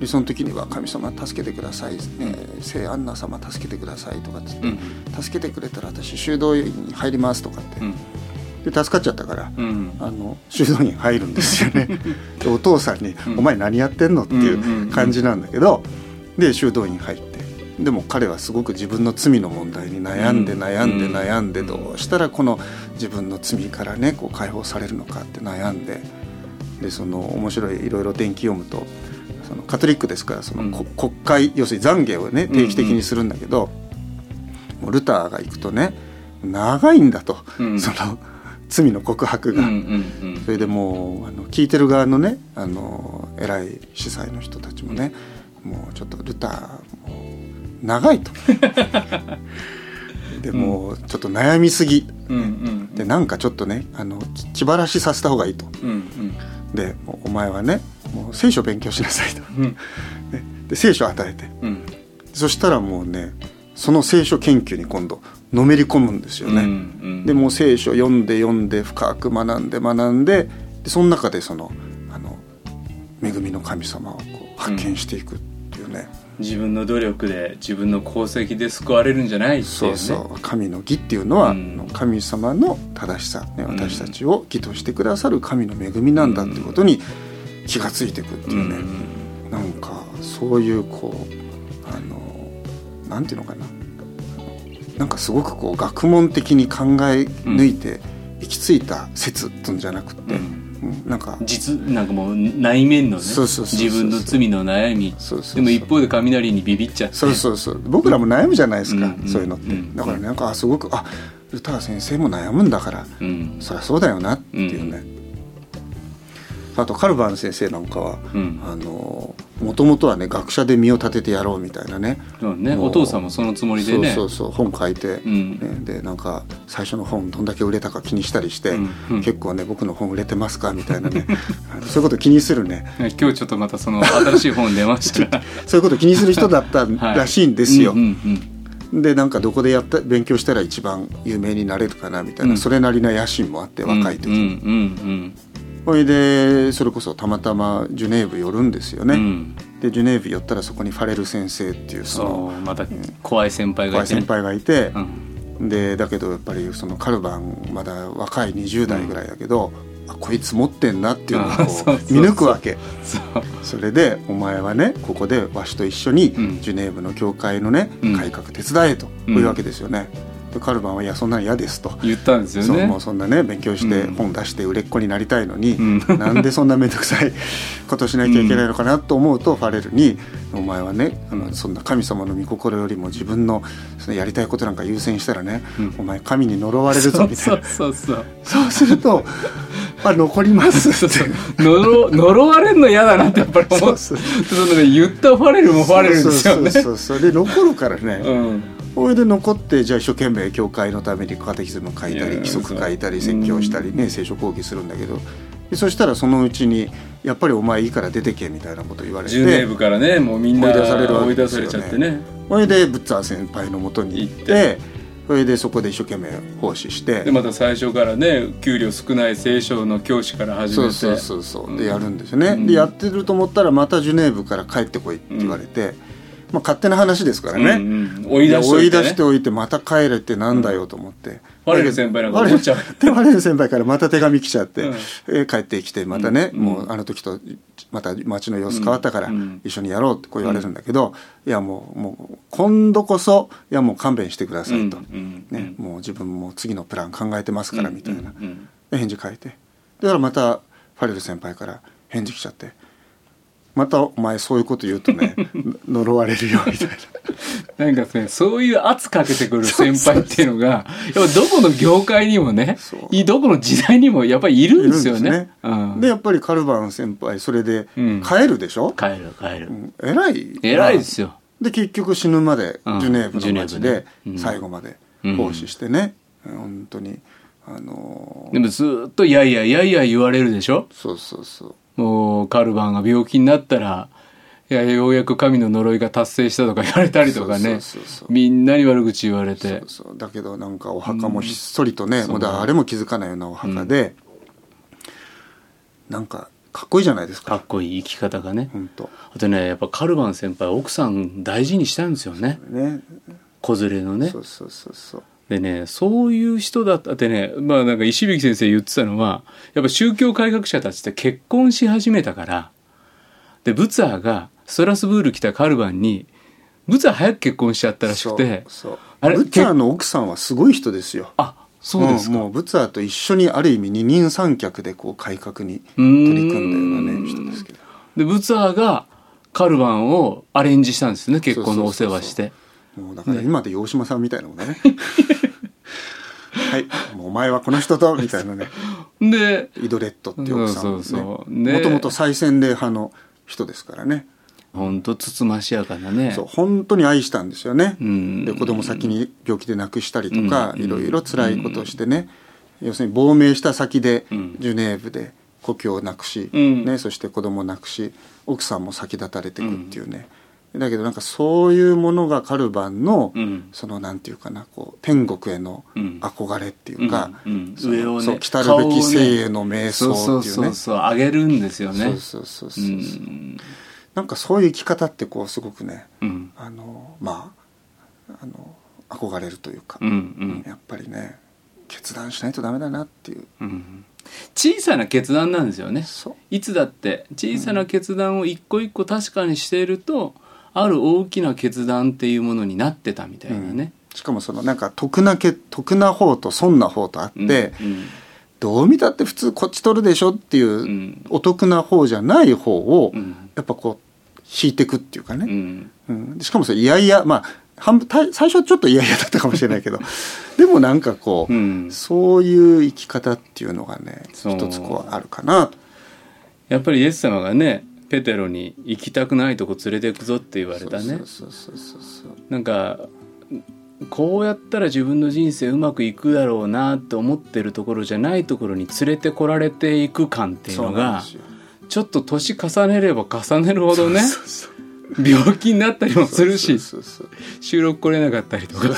[0.00, 4.78] でその時には「神様助けてください」えー聖アンナ様助けてください」とかっつって、うん。
[5.22, 7.94] 助けてくれたら私修道院に入ります」とかって、うん
[8.64, 9.52] で助かっちゃったから。
[9.56, 9.92] うん。
[10.00, 11.88] あの修道院入るんですよね。
[12.38, 15.82] でお父さんにうん「お前何やってんの?」っていう感じなんだけど
[16.38, 17.30] で修道院入って。
[17.78, 20.62] でも彼はすごく自分の罪の問題に悩んでうん。
[20.62, 21.16] 悩んでうん。
[21.16, 22.58] 悩んでどうしたらこの
[22.94, 26.02] 自分の罪からねこう解放されるのかって悩んで。
[26.80, 28.86] でその面白いいろいろ伝記読むと
[29.46, 33.68] そのカトリックですからその、国会要するに懺悔をね定期的にするんだけど、
[34.80, 35.92] もうルターが行くとね
[36.42, 37.80] 長いんだと、うん。
[37.80, 38.18] その
[38.70, 39.68] 罪の告白が。
[40.44, 45.12] それでもうあの聞いてる側のねあの偉い司祭の人たちもね
[45.62, 47.14] もうちょっとルターも
[47.82, 48.30] う長いと。
[50.40, 52.06] でもうちょっと悩みすぎ。
[52.94, 55.66] でなんかちょっとねあのき気晴らしさせた方がいいと。
[55.82, 56.34] うんうん。
[56.74, 57.80] でお前はね
[58.14, 59.64] もう聖書勉強しなさいと、うん。
[60.30, 61.50] ね、で聖書与えて。
[61.62, 61.82] うん。
[62.32, 63.34] そしたらもうね
[63.74, 65.20] その聖書研究に今度
[65.52, 70.48] のめり込むんですよね、うんでもう聖書読んで読んで深く学んで学んで
[70.82, 71.70] でその中でその
[72.10, 72.38] あの
[73.22, 74.22] 恵みの神様をこ
[74.56, 75.38] う発見していくっ
[75.70, 76.08] ていうね、
[76.38, 79.64] 自分の努力で自分の功績で救われるんじゃないっていうね。
[79.64, 80.40] そうそう。
[80.40, 81.88] 神の義っていうのは、うん。
[81.92, 87.00] 神様の正しさ、ね、私たちを義としてくださる神の恵みなんだっていうことに
[87.66, 88.76] 気がついていくっていうね、
[89.50, 92.18] なんかそういうこうあの
[93.08, 93.66] なんていうのかな
[95.00, 98.00] なんかすごくこう学問的に考え抜いて
[98.40, 100.34] 行き着いた説ってんじゃなくて、
[101.06, 101.38] なんか。
[101.40, 105.14] 実なんかもう内面のね自分の罪の悩み。
[105.54, 107.16] でも一方で雷にビビっちゃって。
[107.16, 107.80] そうそうそう。
[107.86, 109.26] 僕らも悩むじゃないですか、うん。
[109.26, 109.96] そういうのって、うん。
[109.96, 111.06] だからなんかあすごくあ
[111.50, 113.06] ルター先生も悩むんだから。
[113.20, 113.56] うん。
[113.58, 115.02] そりゃそうだよなっていうね、
[116.76, 118.60] あとカルバン先生なんかはうん。
[118.64, 122.20] あのもともとはね学者で身を立ててやろうみたいなね。
[122.56, 122.76] ね。
[122.76, 124.12] お父さんもそのつもりでね。
[124.14, 125.58] そうそうそう本書いて、うん。
[125.58, 128.90] ね、でなんか最初の本どんだけ売れたか気にしたりして、うん。
[129.10, 129.22] うん。
[129.22, 131.26] 結構ね僕の本売れてますかみたいなね。
[131.86, 132.86] そういうこと気にするね。
[133.20, 135.42] 今日ちょっとまたその新しい本出ましたら。
[135.66, 137.92] そういうこと気にする人だったらしいんですよ。
[137.92, 138.60] うんうん
[138.92, 142.58] でなんかどこでやった勉強したら一番有名になれるかなみたいな、うん。
[142.58, 144.28] それなりな野心もあってうん若い時。
[144.28, 145.34] うんうに、ん
[145.84, 149.20] それでそれこそたまたまジュネーブ寄るんですよね、うん。
[149.20, 152.86] うんでジュネーブ寄ったらそこにファレル先生っていうそのまた
[153.22, 154.14] 怖い先輩がいて。
[154.14, 154.92] ね怖い先輩がいて、
[155.58, 155.68] うん。
[155.70, 159.72] でだけどやっぱりそのカルバンまだ若い20代ぐらいだけど、
[160.06, 162.76] あこいつ持ってんなっていうのを見抜くわけ。
[163.62, 166.60] それでお前はねここでわしと一緒にうん。
[166.60, 168.16] ジュネーブの教会のね、うん。
[168.18, 170.10] 改革手伝えとこういうわけですよね。
[170.52, 171.98] でカルバンは「いやそんなの嫌です」と。
[172.02, 172.68] 言ったんですよね。
[172.68, 174.14] そうもうそんなね勉強してうん。
[174.14, 177.32] 本出して売れっ子になりたいのに、う んなんでそんな面倒くさい
[177.88, 180.18] ことしなきゃいけないのかなと思うと、ファレルに
[180.52, 183.62] 「お前はねあのそんな神様の御心よりも自分の
[183.98, 185.94] そのやりたいことなんか優先したらね、うん。
[185.98, 188.24] お前神に呪われるぞ」みたいそうなそうそう。
[188.44, 189.24] そうすると
[190.02, 191.30] 「あ残ります」って。
[191.58, 193.80] 呪呪われるの嫌だなってやっぱり思う。
[193.98, 194.44] そうそう。
[194.44, 196.70] そのね言ったファレルもファレルですよね。
[196.70, 197.30] そうそうそうそう。
[197.30, 198.62] で残るからね、うん
[198.94, 205.18] それで残ってじゃあ一生懸命教会のためにカテキズム書いたり規則書いたり説教したりね聖書講義するんだけど
[205.70, 206.88] でそしたらそのうちに
[207.22, 212.20] 「やっぱりお前いいから出てけ」みたいなこと言われジュネーてブからねもうみんな追い出されるわけですよね。
[212.48, 214.78] それでブッツァー先輩のもとに行って
[215.28, 220.92] それでそこで一生懸命奉仕してでまた最初からね給料少ない聖書の教師から始めて。
[220.92, 221.78] そうそうそうそう。
[221.78, 221.88] でうん。
[221.88, 222.66] やるんですよね、うん。
[222.66, 225.94] でやってると思ったらまたジュネーブから帰ってこいって言われて、
[226.52, 232.76] まあ勝手な話ですからね、うんうん追い出してお追いいてね出しておいてまた帰れってなんだよと思って、ファレル先輩なんか怒っちゃう。
[232.76, 234.94] でファレル先輩からまた手紙来ちゃって、うん。
[235.28, 237.40] えー帰ってきてまたね、うんもうあの時と
[237.90, 241.12] また街の様子変わったからうん一緒にやろうってこう言われるんだけど、
[241.46, 248.32] いやもうもう今度こそいやもう勘弁してくださいと、うんうんね、もう自分も次のプラン考えてますからみたいな、
[248.92, 249.56] 返事書いて。
[250.00, 250.60] だからまた
[250.94, 252.72] ファレル先輩から返事来ちゃって。
[253.74, 255.34] またお前そういうこと言うとね
[255.88, 256.88] 呪われるよみたい
[257.78, 257.86] な。
[257.86, 262.76] なんかねそういう圧かけてくる先輩っていうのがやっぱどこの業界にもね
[263.26, 265.50] どこの時代にもやっぱりいるんですよね。
[265.62, 266.00] うん。
[266.00, 268.22] でやっぱりカルバン先輩それでうん。
[268.22, 269.68] 帰るでしょ、帰る帰る。
[269.68, 269.94] うん。
[270.02, 270.58] 偉い。
[270.62, 271.34] 偉いですよ。
[271.60, 273.00] で結局死ぬまでうん。
[273.00, 274.04] ジュネーブの街で
[274.36, 274.96] 最後まで
[275.36, 277.18] 奉仕してね、本当に
[277.66, 280.86] あのーでもずーっといやいやいやいや言われるでしょ？
[280.92, 284.08] そうそうそうもうカルバンが病気になったら
[284.70, 287.80] いやようやく神の呪いが達成したとか言われたりとかね。
[288.28, 289.82] みんなに悪口言われて。
[290.16, 292.30] だけどなんかお墓もひっそりとね、うん。
[292.30, 294.14] もう誰も気づかないようなお墓で、
[296.08, 297.58] なんかかっこいいじゃないですか。
[297.58, 298.70] かっこいい生き方がね。
[298.72, 299.10] 本当。
[299.34, 302.60] あとねやっぱカルバン先輩奥さん大事にしたんですよね。
[302.70, 303.00] ね。
[303.60, 304.28] 子連れのね。
[304.28, 309.42] そうそうそうそうでねそういう人だったってねまあなんか石引先生言ってたのは
[309.74, 312.70] やっぱ宗教改革者たちって結婚し始めたから
[313.64, 316.26] でブツァーがストラスブール来たカルバンに
[316.86, 318.98] ブツァー早く結婚しちゃったらしくてそうそう。
[319.20, 321.32] あれブッツァーの奥さんはすごい人ですよ。
[321.36, 327.78] あそうですか、んもうブツァーと一緒にある意味二人三脚でこう改革にう取り組んだようなね人ですけど。
[328.16, 329.06] でブツァーが
[329.52, 332.52] カルバンをアレンジしたんですね結婚のお世話して
[332.96, 334.76] もうだから今で洋島さんみたいなもんだね。
[336.70, 336.86] はい。
[337.16, 338.68] もうお前はこの人とみたいなね。
[339.20, 341.44] でイドレットっていう奥さんも
[341.82, 343.12] ともと再選礼派の
[343.46, 344.26] 人ですからね。
[344.72, 346.32] ほんとつつましやかなね。
[346.34, 347.96] そう本当に愛したんですよね。
[348.00, 348.44] うん。
[348.44, 350.82] で子供先に病気で亡くしたりとかうん。
[350.82, 352.28] いろいろ辛いことをしてね。
[352.80, 354.56] 要するに亡命した先でうん。
[354.60, 356.84] ジュネーブで故郷を亡くし、うん。
[356.84, 358.12] ね、そして子供を亡くし
[358.46, 360.28] 奥さんも先立たれていくっていうね、
[360.76, 363.68] だけどなんかそういうものがカルバンの、うん。
[363.72, 366.20] そのなんていうかなこう天国へのうん。
[366.22, 367.74] 憧れっていうか、うんうん。
[367.76, 370.64] 上をねそう来たるべき生への瞑そうそう想っていうね。
[370.66, 372.04] そうそうあげるんですよね。
[372.04, 373.56] そうそうそうそうう、ん
[374.14, 376.52] なんかそういう生き方ってこうすごくねうん。
[376.56, 377.52] あのま
[378.28, 378.76] ああの
[379.08, 380.64] 憧れるというか、うんうん。
[380.66, 381.36] やっぱりね
[381.88, 383.44] 決断しないとダメだなっていう。
[383.60, 384.04] うん。
[384.54, 386.04] 小さな決断なんですよね。
[386.04, 386.34] そう。
[386.50, 390.34] いつだって小さな決断を一個一個確かにしていると、
[390.72, 398.06] ある大きな決断っていうものになってたみたいなね、しかもそのなんか得なけ得な方と損な方とあって、うんうん。
[398.60, 401.24] どう見たって普通こっち取るでしょっていう、ん。
[401.30, 403.50] お得な方じゃない方を、うん。
[403.54, 403.98] やっぱこ
[404.36, 405.90] う引いていくっていうかうね、ん。
[406.08, 406.38] うん。
[406.40, 407.44] しかもそれいやいやまあ
[407.76, 409.98] 半分た最初はちょっといやいやだったかもしれないけど
[410.58, 411.90] でもなんかこう、うん。
[411.90, 415.78] そういう生き方っていうのがね一つこうあるかなと。
[416.68, 421.02] やっぱりイエス様がねペテロに行きたくないとこ連れてくぞって言われたね。
[421.02, 422.32] そうそうそうそうそう。
[422.50, 422.98] なんか
[424.08, 431.22] こうやったら自分の人生うまくいくだろうなって思ってるところじゃないところに連れてこられていく感っていうのが
[431.88, 434.22] ちょっと年重ねれば重ねるほどね
[435.18, 436.78] 病気になったりもするし
[437.60, 438.88] 収録来れなかったりとか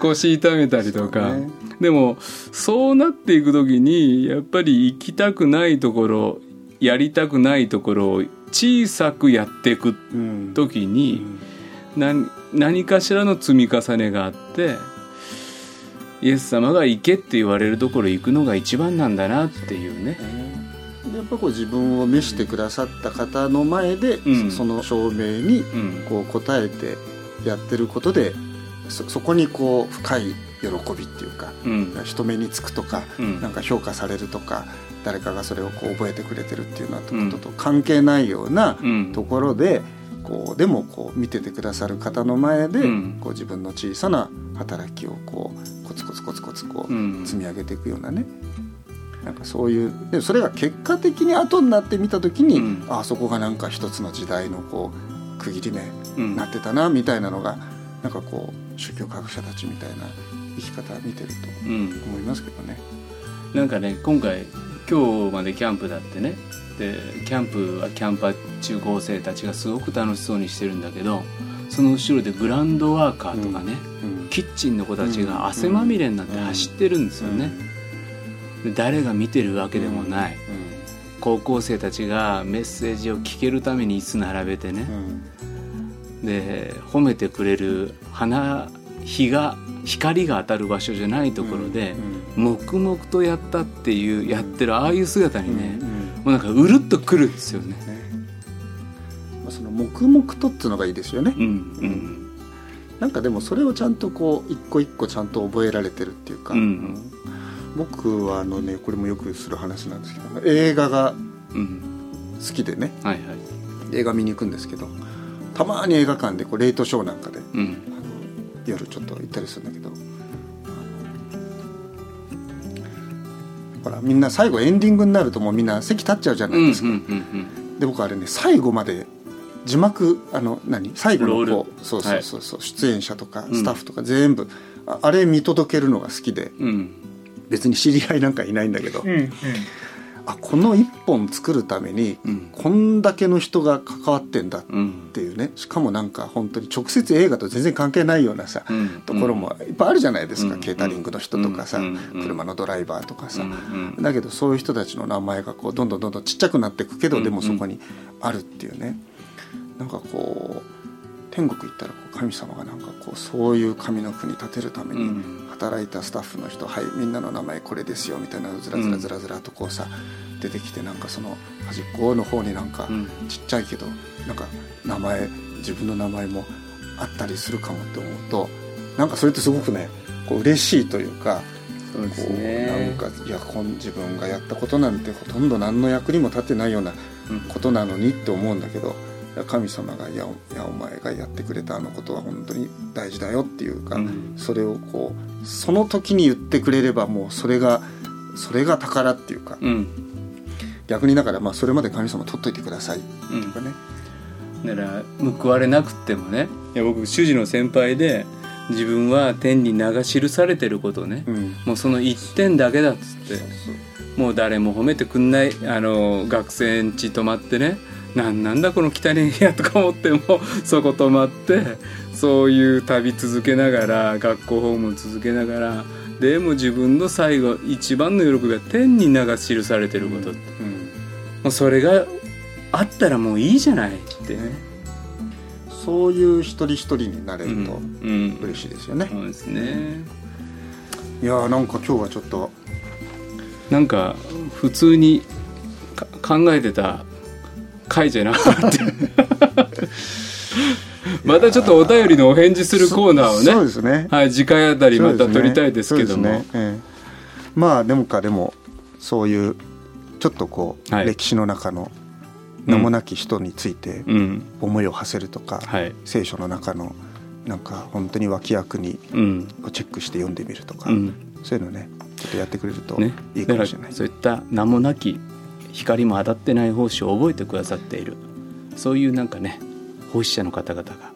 [0.00, 1.50] 腰痛めたりとか、ね。
[1.80, 6.40] でもそうなっていく時にやっぱり行きたくないところ
[6.80, 10.52] やりたくないところを小さくやっていくうん。
[10.54, 11.24] 時に、
[11.96, 12.00] うん。
[12.00, 14.76] 何何かしらの積み重ねがあって
[16.22, 20.18] イエス様が行けって言われるところ行くのが一番なんだなっていうね。
[21.14, 24.50] やっぱこう自分を召してくださった方の前で、うん。
[24.50, 26.04] その証明にうん。
[26.08, 26.96] こう応えて
[27.44, 28.32] やってることで
[28.88, 30.66] そそこにこう深い喜
[30.96, 31.92] びっていうかうん。
[32.04, 33.40] 人目につくとかうん。
[33.40, 34.64] なんか評価されるとか
[35.04, 39.12] 誰かがそれをこう覚えてくれてるっていうようなことと関係ないようなうん。
[39.12, 39.80] ところで
[40.24, 43.18] こうでもこう見ててくださる方の前でうん。
[43.20, 45.52] こう自分の小さな働きをこ
[45.84, 47.24] うコツコツコツコツこううん。
[47.26, 48.24] 積み上げていくようなね。
[49.24, 52.86] なんかそういうでそれが結果的に後になって見た時に、うん。
[52.88, 54.90] あそこがなんか一つの時代のこ
[55.36, 55.82] う区切り目
[56.16, 56.30] うん。
[56.30, 57.56] になってたなみたいなのが
[58.02, 59.96] なんかこう宗教科学者たちみたいな
[60.58, 61.34] 生き方見てると
[61.66, 62.02] うん。
[62.06, 62.78] 思いますけどね。
[63.54, 64.44] なんかね今回
[64.90, 66.34] 今日までキャンプだってね。
[66.78, 71.22] でキャンプはキャンパー中高生たちがすごく楽しそうにしてるんだけど
[71.70, 74.28] その後ろでグランドワーカーとかね、うん。
[74.28, 77.50] キッチンの子たちが汗まみれになって走ってるんですよね、
[78.62, 80.36] で誰が見てるわけでもない、
[81.20, 84.86] 高校生たちがメッセージを聞けるために椅子並べてね。
[86.22, 86.26] う、ん。
[86.26, 88.68] で褒めてくれる花
[89.04, 91.94] 日が光が当たる場所じゃないところで、
[92.36, 97.68] 黙々とやったっていうやってるああいう姿にね、うんうんもうなんかうるっとくるんですよね。
[97.68, 97.76] ね。
[99.44, 101.46] まあその黙々とっていうのがいいですよね、うんう
[101.86, 102.30] ん。
[102.98, 107.12] なんかでもそれをちゃんとこう一個一個ちゃんと覚えられてるっていうか、うん
[107.76, 111.14] 僕はあのねこれもよくする話なんですけど映画が
[111.54, 111.82] うん。
[112.46, 112.92] 好きでね。
[113.02, 113.96] はいはい。
[113.96, 114.88] 映画見に行くんですけど
[115.54, 117.38] たまに映画館でこうレイトショーなんかで
[118.68, 119.90] 夜ちょっと行ったりするんだけど。
[123.84, 126.88] ほらみんな最後エンディングになるともうみんな席立っちゃうじゃうなんいですか、
[127.78, 129.06] で僕あれね最後まで
[129.64, 130.92] 字幕あの何？
[130.94, 133.54] 最後のロこうそうそうそうそう、出演者とかん。
[133.54, 134.48] スタッフとか全部、
[134.86, 136.52] ああれ見届けるのが好きで。
[136.58, 136.94] うんうん。
[137.48, 139.32] 別に知り合いなんかいないんだけど、うんうん
[140.30, 142.48] あこの一本作るためにうん。
[142.52, 145.52] こんだけの人が関わってんだっうんていうね。
[145.56, 149.02] しかもなんか本当に直接映画と全然関係ないようなさ、うん。
[149.06, 150.60] ところもいっぱいあるじゃないですか、うん。
[150.60, 151.96] ケータリングの人とかさ、うん。
[152.20, 153.42] 車のドライバーとかさ、
[154.00, 157.24] だけどそういう人たちの名前がこうどんどんどんどんちっちゃくなっていくけど、うん。
[157.24, 157.80] でもそこに
[158.20, 158.98] あるっていうね。
[159.78, 160.78] なんかこう
[161.30, 169.86] 天国行ったらこう神様がなんかこうそういう神の国立てるためにうん働いたスタッフの人「はいみんなの名前これですよ」みたいなのずらずらずらずらとこうさ
[170.40, 173.08] 出てきてなんかその端っこの方になんかうん。
[173.28, 173.86] ちっちゃいけど
[174.26, 174.46] なんか
[174.84, 176.44] 名前自分の名前も
[176.98, 178.48] あったりするかもって思うと
[178.96, 179.88] なんかそれってすごくね
[180.28, 181.42] こう嬉しいというか
[181.92, 186.92] そうですこうねなんかいやこん自分がやったことなんてほとんど何の役にも立ってないような
[187.30, 187.40] うん。
[187.48, 188.94] ことなのにって思うんだけど
[189.44, 194.34] 神様がいや「いやお前がやってくれたあのことは本当に大事だよ」っていうか、うん。
[194.36, 197.82] それをこうその時に言ってくれればもうそれが
[198.36, 199.86] それが宝っていうかうん。
[200.86, 203.00] 逆にだからまあそれまで神様取っといてください
[203.32, 203.42] うん。
[203.44, 203.72] とかね、
[204.64, 205.02] だから
[205.38, 208.26] 報われなくってもねいや僕主事の先輩で
[208.70, 211.54] 自分は天に名が記されてることをね、うん。
[211.64, 213.42] もうその一点だけだっつって
[214.18, 217.78] もう誰も褒めてくんないあの学生ん家泊まってね
[218.14, 220.20] なんなんだこの汚い部屋とか思っても
[220.64, 221.62] そこ泊まって
[222.12, 225.84] そういう旅続けながら学校訪問続けながら
[226.20, 230.38] でも自分の最後一番の喜びは天に名が記されてること、も
[231.42, 231.48] うん。
[231.48, 232.06] うそれが
[232.72, 234.34] あったらもういいじゃないって。
[234.36, 234.52] ね。
[235.84, 237.64] そういう一人一人になれうん。
[237.64, 238.38] るとうん。
[238.42, 240.02] 嬉しいですよね、そうですね。
[241.22, 242.50] いやーなんか今日はちょっと。
[243.70, 244.16] なんか
[244.54, 245.22] 普通に
[245.94, 247.04] か考えてた
[247.88, 248.70] 回じゃなかった。
[251.24, 254.08] またちょっとお便りのお返事するコーナーをそそうね、ですね。
[254.10, 256.44] はい、次回あたりまた撮りたいですけども、ね。
[256.54, 256.80] ええ。
[257.54, 258.54] まあでもかでも
[258.98, 259.56] そういう
[260.20, 261.06] ちょっとこう、はい。
[261.06, 261.90] 歴史の中の
[262.66, 266.94] 名もなき人についてうん、思いを馳せるとか、はい、聖書の中の
[267.46, 275.18] なんか本当に脇役にうん、チェックして読んでみるとか、うん、そういうのねちょっとやってくれるとね、いいだかかもしれない、らそういった名もなき
[275.72, 278.16] 光も当たってない奉仕を覚えてくださっている、
[278.76, 279.60] そういうなんかね、
[280.12, 281.12] 奉仕者の方々が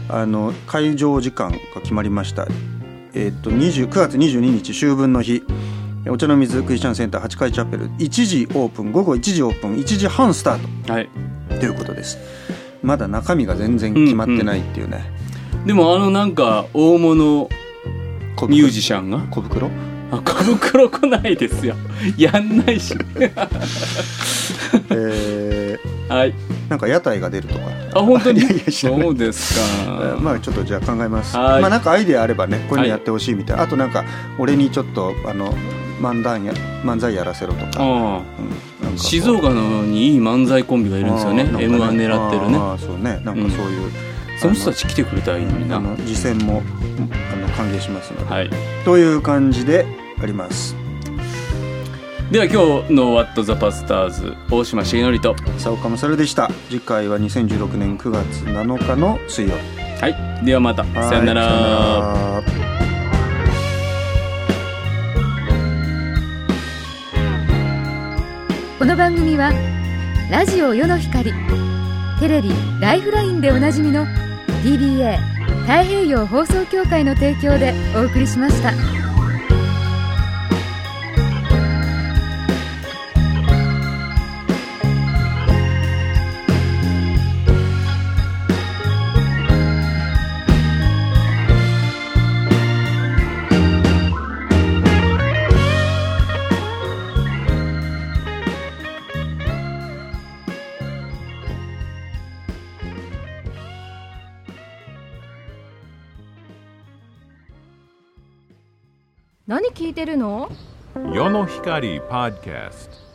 [0.09, 2.47] あの会場時間が決まりました、
[3.15, 5.43] えー、と20 9月22日秋分の日。
[6.09, 7.89] お茶の水クリスチャンセンター8階チャペル。
[7.91, 11.09] 1時オープン午後1時オープン1時半スターはい。
[11.51, 12.19] トということです。
[12.83, 15.05] まだ中身が全然決まってないっていうね、
[15.65, 17.49] でもあのなんか大物
[18.49, 19.27] ミュージシャンが？
[19.31, 19.69] 小袋？
[20.13, 21.75] あ小袋来ないですよ。
[22.17, 22.95] やんないし。
[24.91, 25.36] え
[26.09, 26.31] はい。
[26.33, 26.35] ー、
[26.71, 27.61] なんか屋台が出るとか。
[27.95, 28.41] あ本当に？
[28.41, 30.21] いやいやそうですえーか。
[30.23, 31.37] まあちょっとじゃあ考えます。
[31.37, 31.61] はい。
[31.63, 33.63] まあなんかアイデアあればね、こういうはいのやってほしいみたいな。
[33.63, 34.05] あとなんか
[34.39, 35.55] 俺にちょっとあの
[36.01, 36.53] 漫談や
[36.85, 37.83] 漫才やらせろとか。
[37.83, 38.21] うん
[38.97, 41.43] 静岡のにいい漫才コンビがいるんですよね。
[41.43, 42.57] あーなんか m 1狙ってるね。
[42.57, 43.21] あーそうね。
[43.25, 43.91] なんかそういう、
[44.41, 45.77] その人たち来てくれたらいいのにな。
[45.77, 46.63] あの次戦も
[47.35, 48.51] あの歓迎しますので、はい。
[48.87, 49.85] という感じで
[50.23, 50.75] あります。
[52.31, 56.51] では今日の「What the Pastors」大島重則と佐岡勝でした。
[56.69, 60.03] 次回は2016年9月7日の水曜日。
[60.03, 61.67] はいではまたはいさよならさよな
[62.41, 62.43] ら
[68.79, 69.53] この番組は
[70.29, 71.33] ラジオ世の光
[72.19, 72.51] テレビ
[72.81, 74.05] 「ライフライン」でおなじみの
[74.65, 75.17] TBA
[75.63, 79.06] 太平洋放送協会の提供でお送りしました。
[109.87, 110.51] 聞いてるの？
[111.15, 113.06] 世の光 Podcast